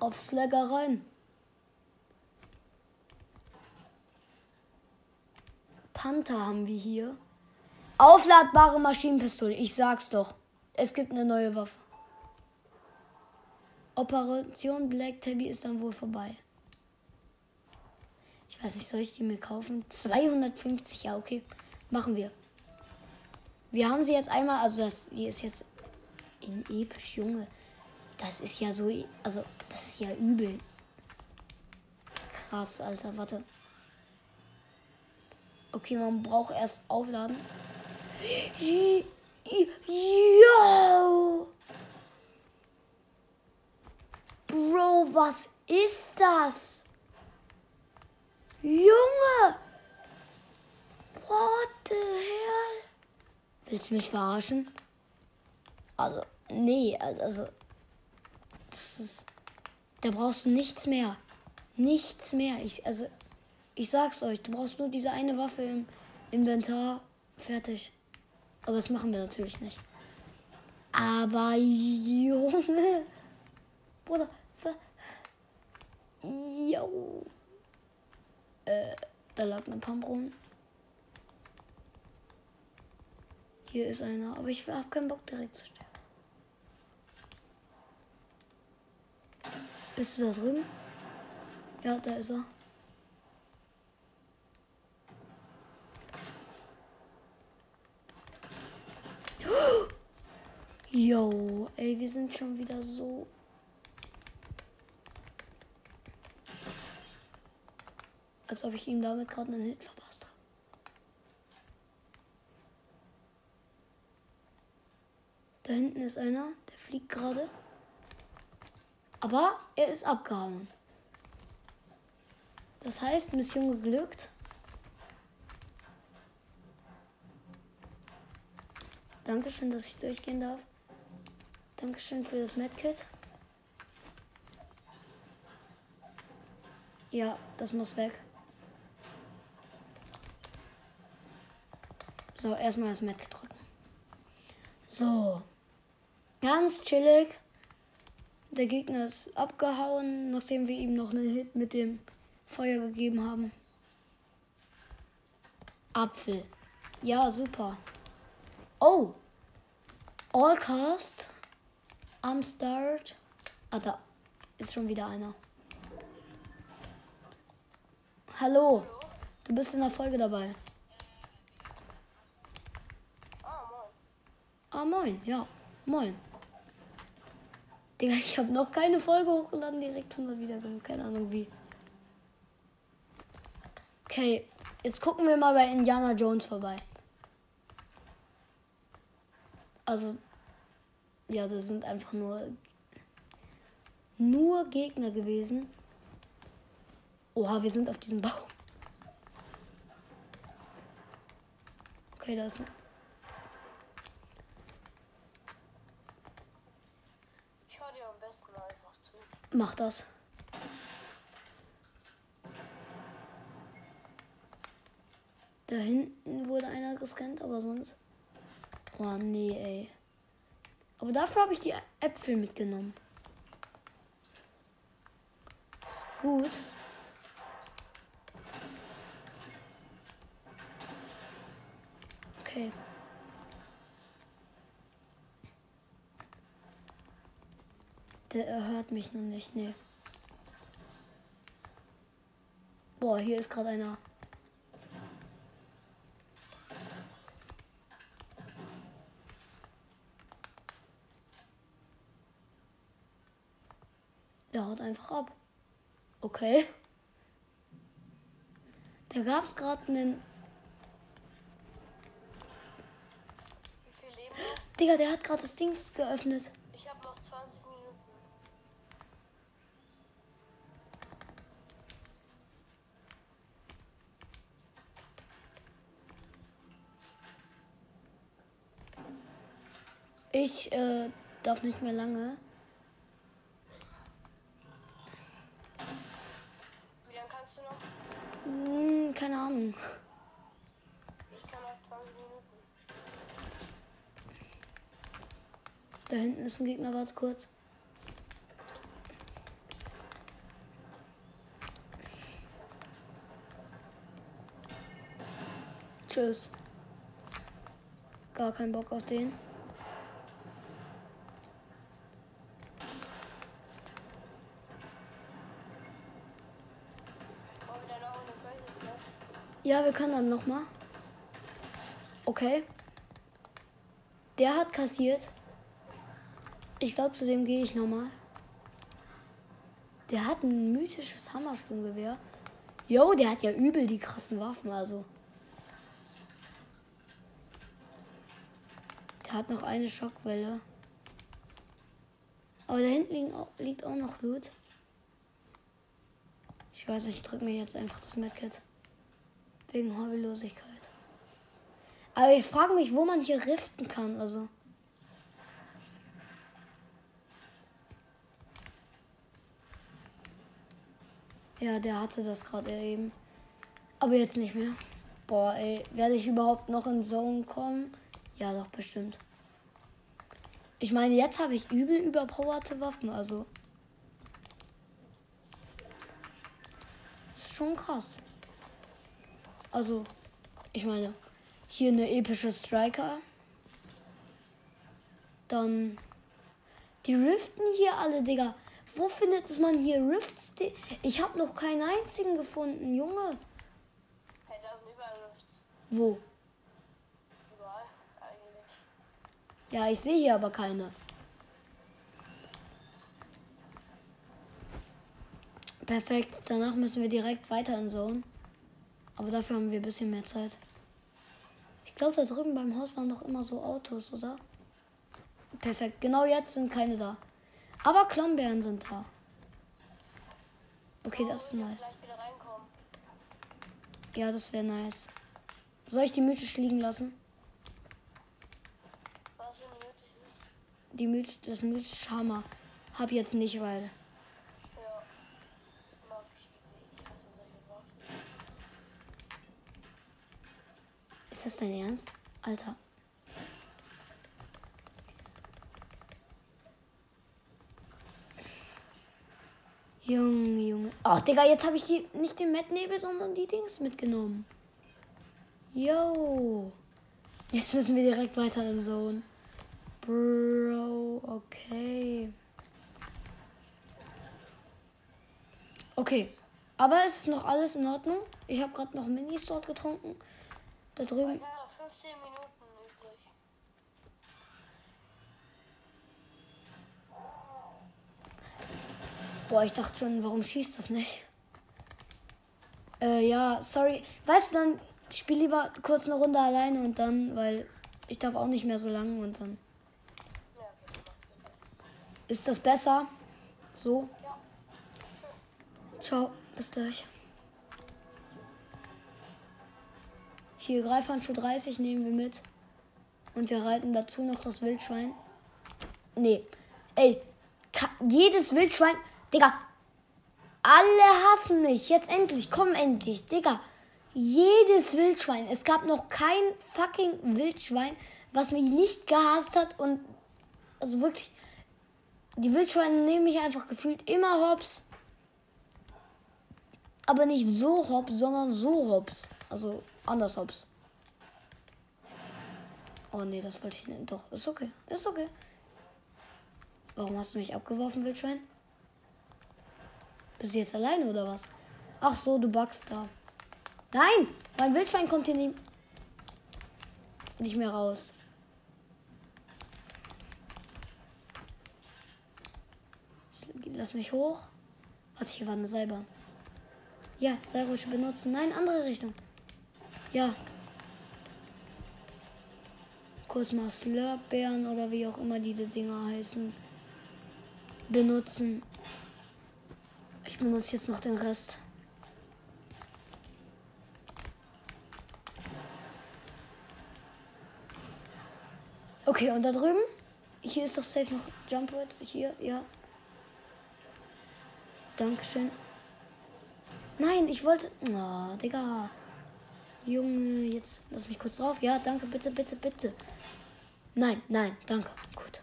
Auf 0.00 0.16
Slagger 0.16 0.70
rein. 0.70 1.04
Panther 5.92 6.46
haben 6.46 6.66
wir 6.66 6.78
hier. 6.78 7.16
Aufladbare 7.98 8.78
Maschinenpistole. 8.78 9.54
Ich 9.54 9.74
sag's 9.74 10.08
doch. 10.08 10.34
Es 10.74 10.94
gibt 10.94 11.10
eine 11.10 11.24
neue 11.24 11.54
Waffe. 11.56 11.76
Operation 13.96 14.88
Black 14.88 15.20
Tabby 15.20 15.48
ist 15.48 15.64
dann 15.64 15.80
wohl 15.80 15.90
vorbei. 15.90 16.36
Ich 18.48 18.62
weiß 18.62 18.76
nicht, 18.76 18.86
soll 18.86 19.00
ich 19.00 19.16
die 19.16 19.24
mir 19.24 19.38
kaufen? 19.38 19.84
250, 19.88 21.02
ja, 21.02 21.16
okay. 21.16 21.42
Machen 21.90 22.14
wir. 22.14 22.30
Wir 23.72 23.90
haben 23.90 24.04
sie 24.04 24.12
jetzt 24.12 24.28
einmal, 24.28 24.62
also 24.62 24.84
das, 24.84 25.06
die 25.10 25.26
ist 25.26 25.42
jetzt 25.42 25.64
in 26.40 26.64
episch, 26.70 27.16
Junge. 27.16 27.48
Das 28.18 28.40
ist 28.40 28.60
ja 28.60 28.72
so, 28.72 28.90
also 29.22 29.44
das 29.68 29.86
ist 29.86 30.00
ja 30.00 30.12
übel. 30.14 30.58
Krass, 32.32 32.80
Alter, 32.80 33.16
warte. 33.16 33.42
Okay, 35.72 35.96
man 35.96 36.22
braucht 36.22 36.54
erst 36.54 36.82
aufladen. 36.88 37.36
Yo! 39.86 41.46
Bro, 44.46 45.08
was 45.12 45.48
ist 45.66 46.12
das? 46.16 46.82
Junge! 48.62 49.56
What 51.28 51.68
the 51.86 51.94
hell? 51.94 52.82
Willst 53.66 53.90
du 53.90 53.94
mich 53.94 54.08
verarschen? 54.08 54.72
Also, 55.96 56.22
nee, 56.48 56.96
also. 56.98 57.46
Das 58.70 59.00
ist. 59.00 59.26
Da 60.00 60.10
brauchst 60.10 60.46
du 60.46 60.50
nichts 60.50 60.86
mehr. 60.86 61.16
Nichts 61.76 62.32
mehr. 62.32 62.64
Ich, 62.64 62.86
also, 62.86 63.06
ich 63.74 63.90
sag's 63.90 64.22
euch, 64.22 64.40
du 64.42 64.52
brauchst 64.52 64.78
nur 64.78 64.88
diese 64.88 65.10
eine 65.10 65.36
Waffe 65.36 65.62
im 65.62 65.86
Inventar. 66.30 67.00
Fertig. 67.36 67.92
Aber 68.62 68.76
das 68.76 68.90
machen 68.90 69.12
wir 69.12 69.20
natürlich 69.20 69.60
nicht. 69.60 69.78
Aber 70.92 71.54
Junge. 71.54 73.04
Bruder. 74.04 74.28
Jo. 76.22 77.24
Äh, 78.64 78.96
da 79.34 79.44
lag 79.44 79.66
eine 79.66 79.76
Pump 79.76 80.06
rum. 80.06 80.32
Hier 83.70 83.86
ist 83.86 84.02
einer, 84.02 84.36
aber 84.36 84.48
ich 84.48 84.66
habe 84.68 84.88
keinen 84.88 85.08
Bock 85.08 85.24
direkt 85.26 85.56
zu 85.56 85.66
sterben. 85.66 85.87
Bist 89.98 90.16
du 90.16 90.26
da 90.26 90.30
drüben? 90.30 90.64
Ja, 91.82 91.98
da 91.98 92.12
ist 92.12 92.30
er. 92.30 92.44
Yo, 100.90 101.68
ey, 101.76 101.98
wir 101.98 102.08
sind 102.08 102.32
schon 102.32 102.56
wieder 102.56 102.80
so 102.80 103.26
Als 108.46 108.62
ob 108.62 108.74
ich 108.74 108.86
ihm 108.86 109.02
damit 109.02 109.28
gerade 109.28 109.52
einen 109.52 109.64
Hit 109.64 109.82
verpasst 109.82 110.24
habe. 110.24 110.34
Da 115.64 115.72
hinten 115.72 116.00
ist 116.02 116.16
einer, 116.16 116.52
der 116.70 116.78
fliegt 116.78 117.08
gerade. 117.08 117.50
Aber 119.20 119.58
er 119.76 119.88
ist 119.88 120.04
abgehauen. 120.04 120.68
Das 122.80 123.00
heißt, 123.00 123.32
Mission 123.32 123.70
geglückt. 123.70 124.28
Dankeschön, 129.24 129.70
dass 129.70 129.86
ich 129.86 129.96
durchgehen 129.98 130.40
darf. 130.40 130.60
Dankeschön 131.76 132.24
für 132.24 132.40
das 132.40 132.56
Medkit. 132.56 133.04
Ja, 137.10 137.38
das 137.56 137.72
muss 137.72 137.96
weg. 137.96 138.18
So, 142.36 142.54
erstmal 142.54 142.90
das 142.90 143.00
Met 143.00 143.16
drücken. 143.30 143.54
So. 144.88 145.42
Ganz 146.40 146.80
chillig. 146.82 147.34
Der 148.50 148.66
Gegner 148.66 149.06
ist 149.06 149.36
abgehauen, 149.36 150.30
nachdem 150.30 150.66
wir 150.66 150.74
ihm 150.74 150.94
noch 150.94 151.10
einen 151.10 151.34
Hit 151.34 151.54
mit 151.54 151.72
dem 151.72 152.00
Feuer 152.46 152.86
gegeben 152.86 153.22
haben. 153.22 153.52
Apfel. 155.92 156.44
Ja, 157.02 157.30
super. 157.30 157.76
Oh. 158.80 159.12
Allcast. 160.32 161.30
Am 162.22 162.42
Start. 162.42 163.14
Ah, 163.70 163.78
da 163.78 163.98
ist 164.56 164.72
schon 164.72 164.88
wieder 164.88 165.06
einer. 165.06 165.34
Hallo. 168.40 168.84
Du 169.44 169.54
bist 169.54 169.74
in 169.74 169.80
der 169.80 169.90
Folge 169.90 170.16
dabei. 170.18 170.54
Ah, 174.70 174.84
moin, 174.84 175.20
ja. 175.24 175.46
Moin. 175.86 176.27
Digga, 178.00 178.14
ich 178.14 178.38
habe 178.38 178.52
noch 178.52 178.70
keine 178.70 179.00
Folge 179.00 179.30
hochgeladen, 179.30 179.80
direkt 179.80 180.12
100 180.12 180.38
Wiedergaben. 180.38 180.82
Keine 180.82 181.04
Ahnung 181.04 181.30
wie. 181.32 181.48
Okay, 184.04 184.46
jetzt 184.84 185.00
gucken 185.00 185.26
wir 185.26 185.36
mal 185.36 185.54
bei 185.54 185.66
Indiana 185.66 186.12
Jones 186.12 186.46
vorbei. 186.46 186.76
Also, 189.84 190.16
ja, 191.28 191.48
das 191.48 191.66
sind 191.66 191.84
einfach 191.84 192.12
nur 192.12 192.48
nur 194.18 194.64
Gegner 194.68 195.10
gewesen. 195.10 195.70
Oha, 197.34 197.62
wir 197.62 197.70
sind 197.70 197.88
auf 197.88 197.98
diesem 197.98 198.20
Baum. 198.20 198.32
Okay, 202.16 202.36
da 202.36 202.46
ist 202.46 202.60
ein 202.60 202.66
besten 208.28 208.54
einfach 208.54 208.92
zu. 209.02 209.12
Mach 209.56 209.74
das. 209.74 210.04
Da 215.66 215.76
hinten 215.76 216.48
wurde 216.48 216.66
einer 216.66 216.94
gescannt, 216.94 217.42
aber 217.42 217.60
sonst. 217.60 217.94
Oh 218.98 219.16
nee, 219.18 219.50
ey. 219.50 219.90
Aber 220.98 221.12
dafür 221.12 221.42
habe 221.42 221.52
ich 221.52 221.60
die 221.60 221.74
Äpfel 222.00 222.36
mitgenommen. 222.36 222.94
Ist 225.86 226.06
gut. 226.20 226.58
Okay. 232.40 232.72
Der 238.38 238.68
hört 238.68 238.92
mich 238.92 239.12
noch 239.12 239.20
nicht, 239.20 239.56
nee. 239.56 239.74
Boah, 243.00 243.18
hier 243.18 243.36
ist 243.36 243.50
gerade 243.50 243.70
einer. 243.70 243.98
Der 254.54 254.64
haut 254.64 254.80
einfach 254.82 255.10
ab. 255.10 255.32
Okay. 256.20 256.64
Da 259.08 259.22
gab 259.22 259.46
es 259.46 259.56
gerade 259.56 259.84
einen. 259.88 260.22
Digga, 264.78 264.96
der 264.96 265.10
hat 265.10 265.24
gerade 265.24 265.42
das 265.42 265.56
Dings 265.56 265.92
geöffnet. 265.92 266.52
Ich 280.40 280.70
äh, 280.70 281.10
darf 281.42 281.64
nicht 281.64 281.82
mehr 281.82 281.92
lange. 281.92 282.36
Wie 287.08 287.16
lange 287.16 287.28
kannst 287.28 287.58
du 287.58 287.62
noch? 287.62 287.76
Hm, 288.44 289.14
keine 289.14 289.36
Ahnung. 289.36 289.74
Ich 291.32 291.50
kann 291.50 291.60
noch 291.60 291.88
20 291.88 292.14
Minuten. 292.14 292.56
Da 296.08 296.16
hinten 296.16 296.46
ist 296.46 296.60
ein 296.60 296.66
Gegner, 296.66 296.94
warte 296.94 297.14
kurz. 297.14 297.48
Tschüss. 306.08 306.48
Gar 308.34 308.52
keinen 308.52 308.70
Bock 308.70 308.92
auf 308.92 309.02
den. 309.02 309.32
Wollen 317.66 317.80
wir 317.86 317.94
dann 318.00 318.12
auch 318.12 318.22
eine 318.22 318.32
Köln, 318.42 318.62
ne? 318.82 318.92
Ja, 319.68 319.84
wir 319.84 319.92
können 319.92 320.12
dann 320.12 320.30
nochmal. 320.30 320.62
Okay. 322.24 322.64
Der 324.38 324.56
hat 324.56 324.72
kassiert. 324.72 325.28
Ich 326.80 326.94
glaube, 326.94 327.12
zu 327.12 327.26
dem 327.26 327.44
gehe 327.44 327.62
ich 327.62 327.74
nochmal. 327.74 328.06
Der 330.10 330.26
hat 330.26 330.42
ein 330.42 330.72
mythisches 330.72 331.34
Hammersturmgewehr. 331.34 332.16
Jo, 332.88 333.12
der 333.12 333.32
hat 333.32 333.42
ja 333.42 333.52
übel 333.52 333.86
die 333.86 333.98
krassen 333.98 334.40
Waffen, 334.40 334.70
also. 334.70 335.04
Der 339.26 339.34
hat 339.34 339.50
noch 339.50 339.64
eine 339.64 339.90
Schockwelle. 339.90 340.60
Aber 342.66 342.78
da 342.78 342.86
hinten 342.86 343.34
liegt 343.58 343.84
auch 343.84 343.96
noch 343.96 344.22
Loot. 344.22 344.50
Ich 346.72 346.88
weiß 346.88 347.04
nicht, 347.04 347.16
ich 347.16 347.22
drücke 347.22 347.44
mir 347.44 347.58
jetzt 347.58 347.76
einfach 347.76 348.00
das 348.00 348.16
Medkit. 348.16 348.62
Wegen 349.72 349.96
Hobbylosigkeit. 349.96 350.64
Aber 352.14 352.32
ich 352.32 352.44
frage 352.44 352.74
mich, 352.74 352.92
wo 352.92 353.04
man 353.04 353.20
hier 353.20 353.44
riften 353.44 353.86
kann, 353.86 354.18
also. 354.18 354.48
Ja, 361.60 361.78
der 361.80 362.00
hatte 362.00 362.22
das 362.22 362.44
gerade 362.44 362.70
eben. 362.72 363.12
Aber 363.98 364.14
jetzt 364.14 364.36
nicht 364.36 364.54
mehr. 364.54 364.70
Boah, 365.26 365.54
ey, 365.54 365.84
werde 365.92 366.14
ich 366.14 366.26
überhaupt 366.26 366.68
noch 366.68 366.86
in 366.86 367.04
Zone 367.04 367.42
kommen? 367.42 367.92
Ja, 368.36 368.52
doch, 368.52 368.68
bestimmt. 368.68 369.18
Ich 370.78 370.92
meine, 370.92 371.14
jetzt 371.14 371.40
habe 371.40 371.54
ich 371.54 371.70
übel 371.70 371.96
überpowerte 371.96 372.80
Waffen, 372.80 373.10
also. 373.10 373.44
ist 377.34 377.54
schon 377.54 377.76
krass. 377.76 378.18
Also, 379.70 380.04
ich 380.72 380.84
meine, 380.84 381.12
hier 381.68 381.92
eine 381.92 382.10
epische 382.10 382.52
Striker. 382.52 383.18
Dann 385.48 385.98
die 387.06 387.14
Riften 387.14 387.62
hier 387.76 387.94
alle, 387.94 388.22
Digga. 388.22 388.54
Wo 388.94 389.08
findet 389.08 389.58
man 389.60 389.78
hier 389.78 389.98
Rifts? 389.98 390.52
Ich 391.02 391.22
habe 391.22 391.38
noch 391.38 391.54
keinen 391.54 391.82
einzigen 391.82 392.36
gefunden, 392.36 392.94
Junge. 392.96 393.38
Hey, 394.46 394.58
da 394.62 394.76
sind 394.76 394.88
überall 394.92 395.14
Rifts. 395.30 395.66
Wo? 395.90 396.18
Überall, 397.54 397.84
eigentlich. 398.20 398.64
Ja, 399.70 399.90
ich 399.90 400.00
sehe 400.00 400.18
hier 400.18 400.34
aber 400.34 400.50
keine. 400.50 400.90
Perfekt, 405.86 406.42
danach 406.46 406.74
müssen 406.74 407.02
wir 407.02 407.08
direkt 407.08 407.48
weiter 407.48 407.78
in 407.78 407.88
Zone. 407.88 408.22
Aber 409.18 409.30
dafür 409.30 409.56
haben 409.56 409.70
wir 409.70 409.80
ein 409.80 409.82
bisschen 409.82 410.10
mehr 410.10 410.24
Zeit. 410.24 410.56
Ich 411.84 411.94
glaube, 411.94 412.16
da 412.16 412.24
drüben 412.24 412.54
beim 412.54 412.78
Haus 412.78 412.96
waren 412.96 413.08
doch 413.08 413.22
immer 413.22 413.42
so 413.42 413.62
Autos, 413.62 414.12
oder? 414.12 414.36
Perfekt, 415.60 416.00
genau 416.00 416.24
jetzt 416.24 416.54
sind 416.54 416.72
keine 416.72 416.96
da. 416.96 417.16
Aber 417.84 418.06
Klombeeren 418.06 418.62
sind 418.62 418.84
da. 418.90 419.04
Okay, 421.04 421.26
das 421.28 421.46
ist 421.46 421.54
nice. 421.54 421.94
Ja, 424.14 424.32
das 424.32 424.52
wäre 424.52 424.64
nice. 424.64 425.08
Soll 425.88 426.04
ich 426.04 426.12
die 426.12 426.20
mythisch 426.20 426.56
liegen 426.56 426.80
lassen? 426.80 427.12
Die 430.92 431.06
myth 431.06 431.38
das 431.46 431.62
mythische 431.62 432.10
Hammer. 432.10 432.42
Hab 432.98 433.12
jetzt 433.12 433.32
nicht, 433.32 433.60
weil. 433.60 433.82
Ja. 433.82 433.90
Mag 436.08 436.24
ich 436.36 436.48
irgendwie. 436.50 436.84
Ich 436.96 437.08
hasse 437.08 437.24
solche 437.36 437.68
Waffen. 437.68 438.02
Ist 441.38 441.46
das 441.46 441.56
dein 441.58 441.72
Ernst? 441.72 442.08
Alter. 442.42 442.74
Junge, 450.02 450.62
Junge. 450.62 450.90
Oh, 451.04 451.20
Digga, 451.20 451.44
jetzt 451.44 451.64
habe 451.64 451.76
ich 451.76 451.84
die, 451.84 452.08
nicht 452.12 452.40
den 452.40 452.50
Mettnebel, 452.50 452.98
sondern 452.98 453.36
die 453.36 453.46
Dings 453.46 453.78
mitgenommen. 453.78 454.46
Yo. 455.74 456.72
Jetzt 457.52 457.72
müssen 457.72 457.94
wir 457.94 458.02
direkt 458.02 458.36
weiter 458.36 458.68
in 458.68 458.80
Zone. 458.80 459.22
Bro, 460.00 461.22
okay. 461.24 462.32
Okay. 465.94 466.34
Aber 466.76 467.04
es 467.06 467.20
ist 467.20 467.28
noch 467.28 467.44
alles 467.44 467.76
in 467.76 467.86
Ordnung. 467.86 468.18
Ich 468.48 468.60
habe 468.60 468.72
gerade 468.72 468.96
noch 468.96 469.06
Minis 469.06 469.46
dort 469.46 469.68
getrunken. 469.68 470.16
Da 470.98 471.04
drüben. 471.04 471.36
Ich 471.36 471.42
habe 471.42 471.52
noch 471.54 471.70
15 471.86 472.10
Minuten 472.18 472.64
übrig. 472.84 473.18
Boah, 479.48 479.62
ich 479.62 479.72
dachte 479.72 479.96
schon, 479.96 480.24
warum 480.24 480.42
schießt 480.42 480.76
das 480.78 480.90
nicht? 480.90 481.22
Äh, 483.00 483.28
ja, 483.28 483.62
sorry. 483.62 484.02
Weißt 484.26 484.50
du, 484.50 484.54
dann 484.56 484.80
spiel 485.08 485.38
lieber 485.38 485.72
kurz 485.82 486.06
eine 486.06 486.16
Runde 486.16 486.40
alleine 486.40 486.80
und 486.80 486.98
dann, 486.98 487.36
weil 487.36 487.68
ich 488.08 488.18
darf 488.18 488.34
auch 488.34 488.48
nicht 488.48 488.64
mehr 488.64 488.80
so 488.80 488.88
lange 488.88 489.22
und 489.22 489.40
dann. 489.40 489.56
Ist 492.26 492.48
das 492.48 492.58
besser? 492.58 493.06
So? 493.72 494.08
Ja. 494.24 494.36
Ciao, 496.00 496.30
bis 496.56 496.72
gleich. 496.72 497.04
Hier, 500.68 500.82
Greifhandschuh 500.82 501.32
30 501.32 501.78
nehmen 501.78 502.04
wir 502.04 502.12
mit. 502.12 502.42
Und 503.34 503.48
wir 503.48 503.64
reiten 503.64 503.94
dazu 503.94 504.22
noch 504.22 504.38
das 504.38 504.60
Wildschwein. 504.60 505.14
Nee. 506.14 506.44
Ey, 506.94 507.22
jedes 508.06 508.54
Wildschwein. 508.54 508.94
Digga. 509.32 509.54
Alle 510.62 511.32
hassen 511.32 511.62
mich. 511.62 511.88
Jetzt 511.88 512.10
endlich. 512.10 512.50
Komm 512.50 512.74
endlich. 512.74 513.24
Digga. 513.24 513.62
Jedes 514.12 514.94
Wildschwein. 514.94 515.48
Es 515.50 515.64
gab 515.64 515.86
noch 515.86 516.10
kein 516.10 516.52
fucking 516.74 517.34
Wildschwein, 517.34 517.96
was 518.34 518.52
mich 518.52 518.64
nicht 518.64 519.06
gehasst 519.06 519.56
hat. 519.56 519.80
Und 519.80 520.00
also 520.80 521.00
wirklich. 521.00 521.30
Die 522.36 522.52
Wildschweine 522.52 523.06
nehmen 523.06 523.24
mich 523.24 523.38
einfach 523.38 523.68
gefühlt 523.68 524.06
immer 524.10 524.50
hops. 524.50 524.82
Aber 527.06 527.24
nicht 527.24 527.48
so 527.56 527.88
hops, 527.88 528.18
sondern 528.18 528.52
so 528.52 528.90
hops. 528.90 529.22
Also 529.48 529.82
anders 530.08 530.36
hops. 530.36 530.66
Oh 533.12 533.24
nee, 533.24 533.40
das 533.40 533.62
wollte 533.62 533.76
ich 533.76 533.86
nicht. 533.86 534.10
Doch, 534.10 534.30
ist 534.30 534.46
okay. 534.48 534.70
Ist 534.88 535.06
okay. 535.06 535.28
Warum 536.94 537.16
hast 537.16 537.34
du 537.34 537.38
mich 537.38 537.54
abgeworfen, 537.54 538.04
Wildschwein? 538.04 538.40
Bist 540.38 540.54
du 540.54 540.58
jetzt 540.58 540.74
alleine 540.74 541.06
oder 541.06 541.26
was? 541.26 541.42
Ach 542.00 542.14
so, 542.14 542.38
du 542.38 542.48
backst 542.48 542.84
da. 542.90 543.08
Nein! 543.92 544.28
Mein 544.58 544.74
Wildschwein 544.74 545.08
kommt 545.08 545.26
hier 545.26 545.36
nie 545.36 545.54
nicht 547.38 547.56
mehr 547.56 547.70
raus. 547.70 548.12
Lass 553.74 553.94
mich 553.94 554.10
hoch. 554.10 554.40
Warte, 555.16 555.32
hier 555.32 555.46
war 555.46 555.54
eine 555.54 555.68
Seilbahn. 555.68 556.04
Ja, 557.20 557.36
Seilrusche 557.46 557.88
benutzen. 557.88 558.32
Nein, 558.32 558.52
andere 558.52 558.84
Richtung. 558.84 559.14
Ja. 560.12 560.34
Kurz 563.26 563.52
mal 563.52 563.70
oder 564.66 564.90
wie 564.90 565.06
auch 565.06 565.18
immer 565.18 565.38
diese 565.38 565.66
Dinger 565.66 566.06
heißen. 566.06 566.52
Benutzen. 567.88 568.62
Ich 570.24 570.38
benutze 570.38 570.72
jetzt 570.72 570.88
noch 570.88 571.00
den 571.00 571.16
Rest. 571.16 571.58
Okay, 579.04 579.30
und 579.30 579.42
da 579.42 579.52
drüben? 579.52 579.80
Hier 580.40 580.64
ist 580.64 580.76
doch 580.76 580.84
safe 580.84 581.12
noch 581.14 581.22
Jumpwood. 581.50 581.96
Hier, 582.00 582.34
ja. 582.40 582.62
Dankeschön. 584.96 585.50
Nein, 586.98 587.28
ich 587.28 587.42
wollte. 587.44 587.70
Oh, 587.90 588.36
Digga. 588.36 588.90
Junge, 589.88 590.44
jetzt 590.44 590.82
lass 590.90 591.08
mich 591.08 591.18
kurz 591.18 591.38
drauf. 591.38 591.62
Ja, 591.62 591.78
danke, 591.78 592.04
bitte, 592.04 592.30
bitte, 592.30 592.56
bitte. 592.56 592.92
Nein, 593.94 594.20
nein, 594.28 594.54
danke. 594.66 594.90
Gut. 595.16 595.40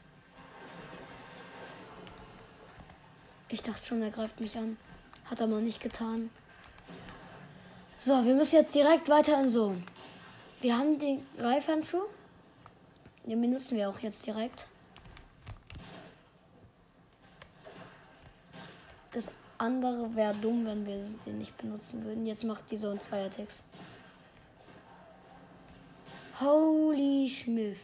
Ich 3.49 3.63
dachte 3.63 3.83
schon, 3.83 4.03
er 4.03 4.11
greift 4.11 4.39
mich 4.39 4.55
an. 4.55 4.77
Hat 5.25 5.39
er 5.39 5.47
mal 5.47 5.63
nicht 5.63 5.81
getan. 5.81 6.29
So, 7.99 8.23
wir 8.23 8.35
müssen 8.35 8.57
jetzt 8.57 8.75
direkt 8.75 9.09
weiter 9.09 9.41
in 9.41 9.49
Zone. 9.49 9.81
Wir 10.61 10.77
haben 10.77 10.99
den 10.99 11.25
Greifhandschuh. 11.37 12.03
Den 13.23 13.41
benutzen 13.41 13.77
wir 13.77 13.89
auch 13.89 13.97
jetzt 13.99 14.27
direkt. 14.27 14.67
Das 19.11 19.31
andere 19.57 20.15
wäre 20.15 20.35
dumm, 20.35 20.67
wenn 20.67 20.85
wir 20.85 21.03
den 21.25 21.39
nicht 21.39 21.57
benutzen 21.57 22.05
würden. 22.05 22.27
Jetzt 22.27 22.43
macht 22.43 22.69
die 22.69 22.77
so 22.77 22.91
ein 22.91 22.99
Zweiertext. 22.99 23.63
Holy 26.39 27.29
Schmiff. 27.29 27.79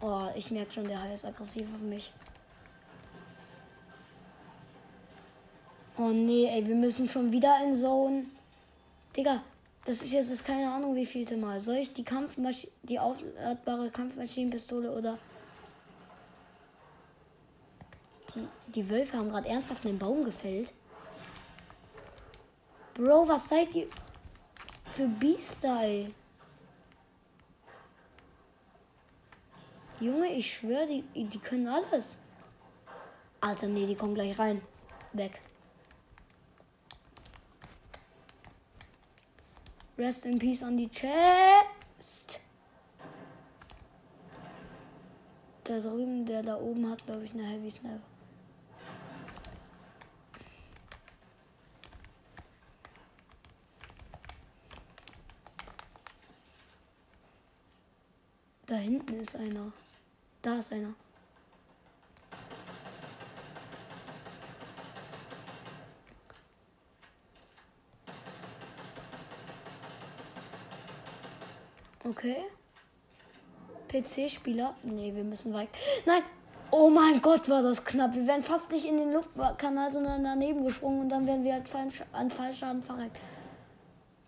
Oh, 0.00 0.26
ich 0.34 0.50
merke 0.50 0.72
schon, 0.72 0.88
der 0.88 1.00
Hai 1.00 1.14
ist 1.14 1.24
aggressiv 1.24 1.66
auf 1.74 1.80
mich. 1.80 2.12
Oh 5.96 6.10
nee, 6.10 6.46
ey, 6.46 6.66
wir 6.66 6.74
müssen 6.74 7.08
schon 7.08 7.30
wieder 7.30 7.58
in 7.64 7.74
Zone. 7.74 8.24
Digga, 9.16 9.42
das 9.84 10.02
ist 10.02 10.12
jetzt 10.12 10.30
das 10.30 10.42
keine 10.44 10.70
Ahnung 10.70 10.94
wie 10.96 11.06
vielte 11.06 11.36
Mal. 11.36 11.60
Soll 11.60 11.76
ich 11.76 11.92
die 11.92 12.04
Kampfmaschine, 12.04 12.72
die 12.82 12.98
aufladbare 12.98 13.90
Kampfmaschinenpistole 13.90 14.90
oder 14.90 15.18
die, 18.66 18.88
Wölfe 18.88 19.16
haben 19.16 19.30
gerade 19.30 19.48
ernsthaft 19.48 19.84
einen 19.86 19.98
Baum 19.98 20.24
gefällt. 20.24 20.72
Bro, 22.94 23.28
was 23.28 23.48
seid 23.48 23.74
ihr 23.74 23.88
für 24.90 25.08
Biester, 25.08 25.82
ey? 25.82 26.14
Junge, 30.00 30.32
ich 30.32 30.54
schwöre, 30.54 30.86
die, 30.86 31.24
die 31.24 31.38
können 31.38 31.68
alles. 31.68 32.16
Alter, 33.40 33.66
nee, 33.66 33.86
die 33.86 33.94
kommen 33.94 34.14
gleich 34.14 34.38
rein. 34.38 34.60
Weg. 35.12 35.40
Rest 39.98 40.26
in 40.26 40.38
peace 40.38 40.62
on 40.62 40.76
die 40.76 40.90
Chest. 40.90 42.40
Da 45.64 45.80
drüben, 45.80 46.26
der 46.26 46.42
da 46.42 46.56
oben 46.56 46.90
hat, 46.90 47.04
glaube 47.06 47.24
ich, 47.24 47.32
eine 47.32 47.44
Heavy 47.44 47.70
Snap. 47.70 48.00
Da 58.66 58.74
hinten 58.74 59.20
ist 59.20 59.36
einer. 59.36 59.72
Da 60.42 60.58
ist 60.58 60.72
einer. 60.72 60.92
Okay. 72.02 72.36
PC-Spieler. 73.88 74.74
Nee, 74.82 75.14
wir 75.14 75.22
müssen 75.22 75.52
weit. 75.54 75.68
Nein! 76.04 76.22
Oh 76.72 76.90
mein 76.90 77.20
Gott, 77.20 77.48
war 77.48 77.62
das 77.62 77.84
knapp. 77.84 78.14
Wir 78.14 78.26
wären 78.26 78.42
fast 78.42 78.70
nicht 78.72 78.84
in 78.84 78.96
den 78.96 79.12
Luftkanal, 79.12 79.92
sondern 79.92 80.24
daneben 80.24 80.64
gesprungen 80.64 81.02
und 81.02 81.08
dann 81.08 81.24
wären 81.26 81.44
wir 81.44 81.52
halt 81.52 81.70
an 82.12 82.30
Fallschaden 82.30 82.82
verreckt. 82.82 83.16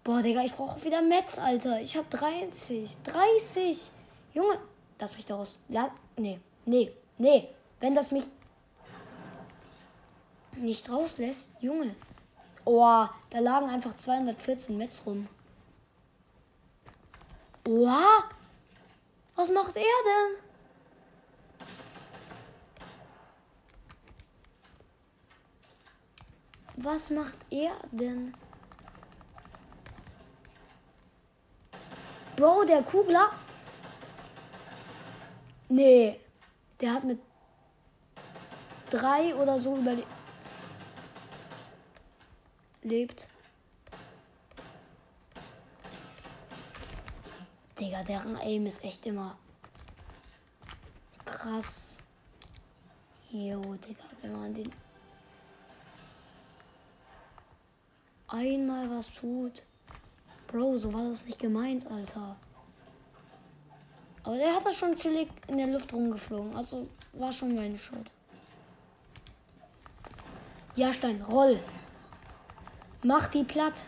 Boah, 0.05 0.23
Digga, 0.23 0.43
ich 0.43 0.55
brauche 0.55 0.83
wieder 0.85 1.03
Metz, 1.03 1.39
Alter. 1.39 1.81
Ich 1.81 1.97
habe 1.97 2.07
30. 2.09 2.97
30! 3.03 3.91
Junge, 4.39 4.61
lass 5.01 5.17
mich 5.17 5.27
daraus. 5.27 5.59
La 5.69 5.91
nee, 6.17 6.39
nee, 6.65 6.93
nee. 7.17 7.49
Wenn 7.81 7.97
das 7.97 8.13
mich 8.13 8.23
nicht 10.57 10.89
rauslässt, 10.89 11.51
Junge. 11.61 11.97
Oh, 12.65 13.05
da 13.31 13.39
lagen 13.41 13.69
einfach 13.69 13.97
214 13.97 14.79
Metz 14.79 15.03
rum. 15.05 15.27
Oha! 17.67 18.31
Was 19.35 19.51
macht 19.51 19.75
er 19.75 19.83
denn? 19.83 20.37
Was 26.77 27.11
macht 27.11 27.39
er 27.51 27.73
denn? 27.91 28.35
Bro, 32.37 32.63
der 32.67 32.85
Kugler. 32.85 33.33
Nee. 35.69 36.21
Der 36.81 36.95
hat 36.95 37.05
mit 37.05 37.19
drei 38.91 39.35
oder 39.35 39.59
so 39.59 39.77
überlebt. 39.77 40.07
Digga, 47.79 48.03
deren 48.03 48.37
Aim 48.37 48.67
ist 48.67 48.83
echt 48.83 49.07
immer 49.07 49.37
krass. 51.25 51.99
Jo, 53.31 53.61
Digga, 53.75 54.05
wenn 54.23 54.33
man 54.33 54.55
den 54.55 54.73
einmal 58.29 58.91
was 58.91 59.13
tut. 59.13 59.63
Bro, 60.47 60.79
so 60.79 60.93
war 60.93 61.11
das 61.11 61.25
nicht 61.25 61.39
gemeint, 61.39 61.87
Alter. 61.91 62.37
Aber 64.29 64.37
der 64.37 64.55
hat 64.55 64.67
das 64.67 64.77
schon 64.77 64.95
chillig 64.95 65.31
in 65.47 65.57
der 65.57 65.69
Luft 65.69 65.91
rumgeflogen. 65.91 66.55
Also 66.55 66.87
war 67.15 67.33
schon 67.33 67.55
meine 67.55 67.79
Schuld. 67.79 68.11
Ja, 70.77 70.93
Stein, 70.93 71.23
roll. 71.23 71.59
Mach 73.03 73.29
die 73.29 73.43
platt. 73.43 73.85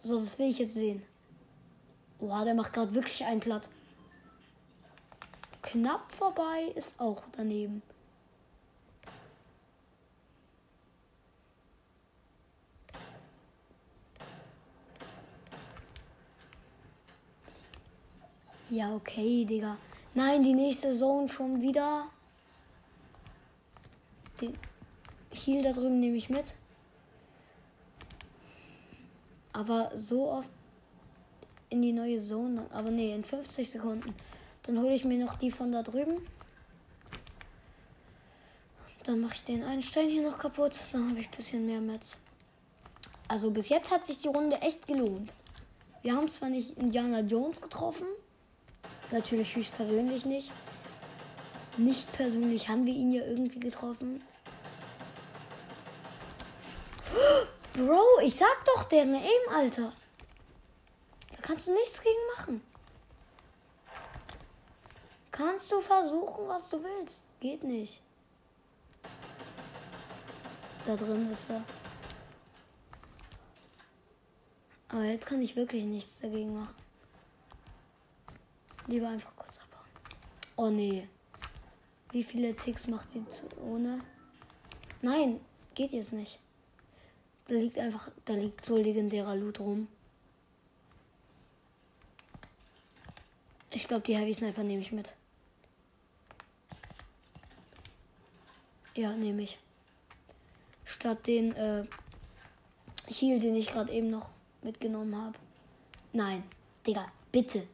So, 0.00 0.18
das 0.18 0.36
will 0.36 0.50
ich 0.50 0.58
jetzt 0.58 0.74
sehen. 0.74 1.04
Boah, 2.18 2.44
der 2.44 2.54
macht 2.54 2.72
gerade 2.72 2.92
wirklich 2.92 3.24
einen 3.24 3.38
platt. 3.38 3.68
Knapp 5.62 6.10
vorbei 6.10 6.72
ist 6.74 6.98
auch 6.98 7.22
daneben. 7.36 7.82
Ja, 18.70 18.94
okay, 18.94 19.46
Digga. 19.46 19.78
Nein, 20.14 20.42
die 20.42 20.52
nächste 20.52 20.94
Zone 20.94 21.26
schon 21.28 21.62
wieder. 21.62 22.04
Den 24.40 24.52
Heal 25.32 25.62
da 25.62 25.72
drüben 25.72 26.00
nehme 26.00 26.16
ich 26.16 26.28
mit. 26.28 26.54
Aber 29.54 29.90
so 29.94 30.30
oft 30.30 30.50
in 31.70 31.80
die 31.80 31.92
neue 31.92 32.22
Zone. 32.22 32.66
Aber 32.70 32.90
nee, 32.90 33.14
in 33.14 33.24
50 33.24 33.70
Sekunden. 33.70 34.14
Dann 34.64 34.78
hole 34.78 34.94
ich 34.94 35.04
mir 35.04 35.24
noch 35.24 35.34
die 35.34 35.50
von 35.50 35.72
da 35.72 35.82
drüben. 35.82 36.26
dann 39.04 39.20
mache 39.20 39.36
ich 39.36 39.44
den 39.44 39.64
einen 39.64 39.80
Stein 39.80 40.10
hier 40.10 40.22
noch 40.22 40.38
kaputt. 40.38 40.84
Dann 40.92 41.08
habe 41.08 41.20
ich 41.20 41.28
ein 41.28 41.36
bisschen 41.36 41.64
mehr 41.64 41.80
Metz. 41.80 42.18
Also 43.28 43.50
bis 43.50 43.70
jetzt 43.70 43.90
hat 43.90 44.04
sich 44.04 44.18
die 44.18 44.28
Runde 44.28 44.56
echt 44.56 44.86
gelohnt. 44.86 45.32
Wir 46.02 46.14
haben 46.14 46.28
zwar 46.28 46.50
nicht 46.50 46.76
Indiana 46.76 47.20
Jones 47.20 47.62
getroffen. 47.62 48.06
Natürlich 49.10 49.56
höchstpersönlich 49.56 50.24
nicht. 50.26 50.50
Nicht 51.76 52.12
persönlich 52.12 52.68
haben 52.68 52.84
wir 52.84 52.92
ihn 52.92 53.12
ja 53.12 53.24
irgendwie 53.24 53.60
getroffen. 53.60 54.22
Bro, 57.72 58.04
ich 58.22 58.34
sag 58.34 58.64
doch, 58.64 58.84
der 58.84 59.02
Aim, 59.02 59.54
Alter. 59.54 59.92
Da 61.30 61.36
kannst 61.40 61.68
du 61.68 61.72
nichts 61.72 62.02
gegen 62.02 62.16
machen. 62.36 62.60
Kannst 65.30 65.70
du 65.70 65.80
versuchen, 65.80 66.48
was 66.48 66.68
du 66.68 66.82
willst. 66.82 67.22
Geht 67.38 67.62
nicht. 67.62 68.00
Da 70.84 70.96
drin 70.96 71.30
ist 71.30 71.50
er. 71.50 71.62
Aber 74.88 75.04
jetzt 75.04 75.26
kann 75.26 75.40
ich 75.40 75.54
wirklich 75.54 75.84
nichts 75.84 76.18
dagegen 76.20 76.58
machen. 76.58 76.87
Lieber 78.88 79.08
einfach 79.08 79.36
kurz 79.36 79.58
abhauen. 79.58 79.86
Oh 80.56 80.70
nee. 80.70 81.06
Wie 82.10 82.24
viele 82.24 82.56
Ticks 82.56 82.86
macht 82.86 83.08
die 83.14 83.22
ohne? 83.60 84.00
Nein, 85.02 85.40
geht 85.74 85.92
jetzt 85.92 86.12
nicht. 86.12 86.40
Da 87.46 87.54
liegt 87.54 87.78
einfach, 87.78 88.10
da 88.24 88.32
liegt 88.32 88.64
so 88.64 88.76
legendärer 88.76 89.36
Loot 89.36 89.60
rum. 89.60 89.88
Ich 93.70 93.86
glaube, 93.86 94.02
die 94.02 94.16
Heavy 94.16 94.32
Sniper 94.32 94.62
nehme 94.62 94.80
ich 94.80 94.90
mit. 94.90 95.14
Ja, 98.94 99.12
nehme 99.12 99.42
ich. 99.42 99.58
Statt 100.86 101.26
den 101.26 101.54
äh, 101.54 101.84
Heal, 103.06 103.38
den 103.38 103.54
ich 103.54 103.68
gerade 103.68 103.92
eben 103.92 104.08
noch 104.08 104.30
mitgenommen 104.62 105.14
habe. 105.14 105.38
Nein, 106.12 106.42
Digga, 106.86 107.06
bitte. 107.30 107.66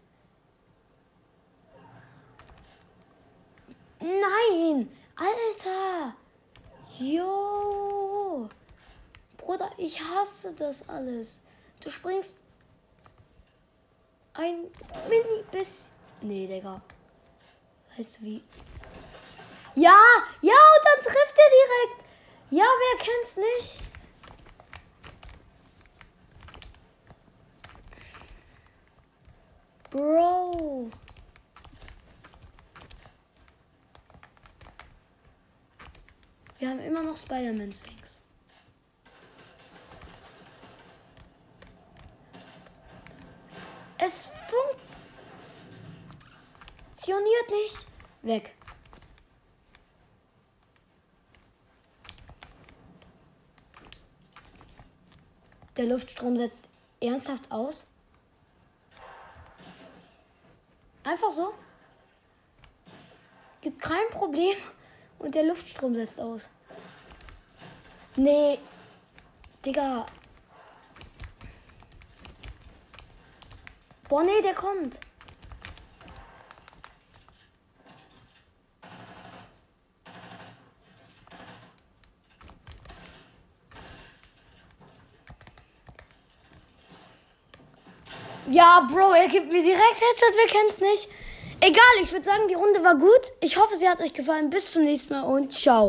Nein, 4.05 4.91
Alter. 5.17 6.15
Jo. 6.99 8.51
Bruder, 9.39 9.71
ich 9.79 9.99
hasse 9.99 10.53
das 10.53 10.87
alles. 10.87 11.41
Du 11.81 11.89
springst 11.89 12.37
ein 14.35 14.67
mini 15.09 15.43
bisschen. 15.51 15.87
Nee, 16.21 16.47
Digga. 16.47 16.83
Weißt 17.97 18.19
du 18.19 18.25
wie? 18.25 18.45
Ja, 19.75 19.99
ja, 20.43 20.53
und 20.53 20.85
dann 20.85 21.03
trifft 21.03 21.39
er 21.39 21.51
direkt. 21.59 22.05
Ja, 22.51 22.65
wer 22.65 23.05
kennt's 23.07 23.37
nicht? 23.39 23.89
Bro. 29.91 30.91
Wir 36.59 36.69
haben 36.69 36.81
immer 36.81 37.03
noch 37.03 37.17
Spider-Man-Swings. 37.17 38.21
Es 43.99 44.29
funktioniert 46.95 47.51
nicht. 47.51 47.87
Weg. 48.23 48.55
Der 55.77 55.87
Luftstrom 55.87 56.37
setzt 56.37 56.63
ernsthaft 57.01 57.51
aus. 57.51 57.87
Einfach 61.03 61.31
so. 61.31 61.53
Gibt 63.61 63.81
kein 63.81 64.09
Problem. 64.11 64.57
Und 65.25 65.35
der 65.35 65.45
Luftstrom 65.45 65.95
setzt 65.95 66.21
aus. 66.21 66.51
Nee. 68.15 68.59
Digga. 69.65 70.05
Boah, 74.07 74.23
nee, 74.23 74.43
der 74.43 74.55
kommt. 74.55 75.01
Ja, 88.51 88.87
Bro, 88.93 89.15
er 89.15 89.29
gibt 89.29 89.51
mir 89.51 89.63
direkt 89.63 89.81
Headshot, 89.81 90.37
wir 90.37 90.47
kennen 90.49 90.69
es 90.69 90.81
nicht. 90.81 91.09
Egal, 91.67 91.83
ich 92.03 92.13
würde 92.13 92.27
sagen, 92.27 92.47
die 92.51 92.55
Runde 92.55 92.85
war 92.85 92.95
gut. 92.99 93.33
Ich 93.41 93.57
hoffe, 93.57 93.75
sie 93.77 93.89
hat 93.89 93.99
euch 94.03 94.13
gefallen. 94.13 94.51
Bis 94.51 94.71
zum 94.71 94.85
nächsten 94.85 95.15
Mal 95.15 95.23
und 95.23 95.55
ciao. 95.55 95.83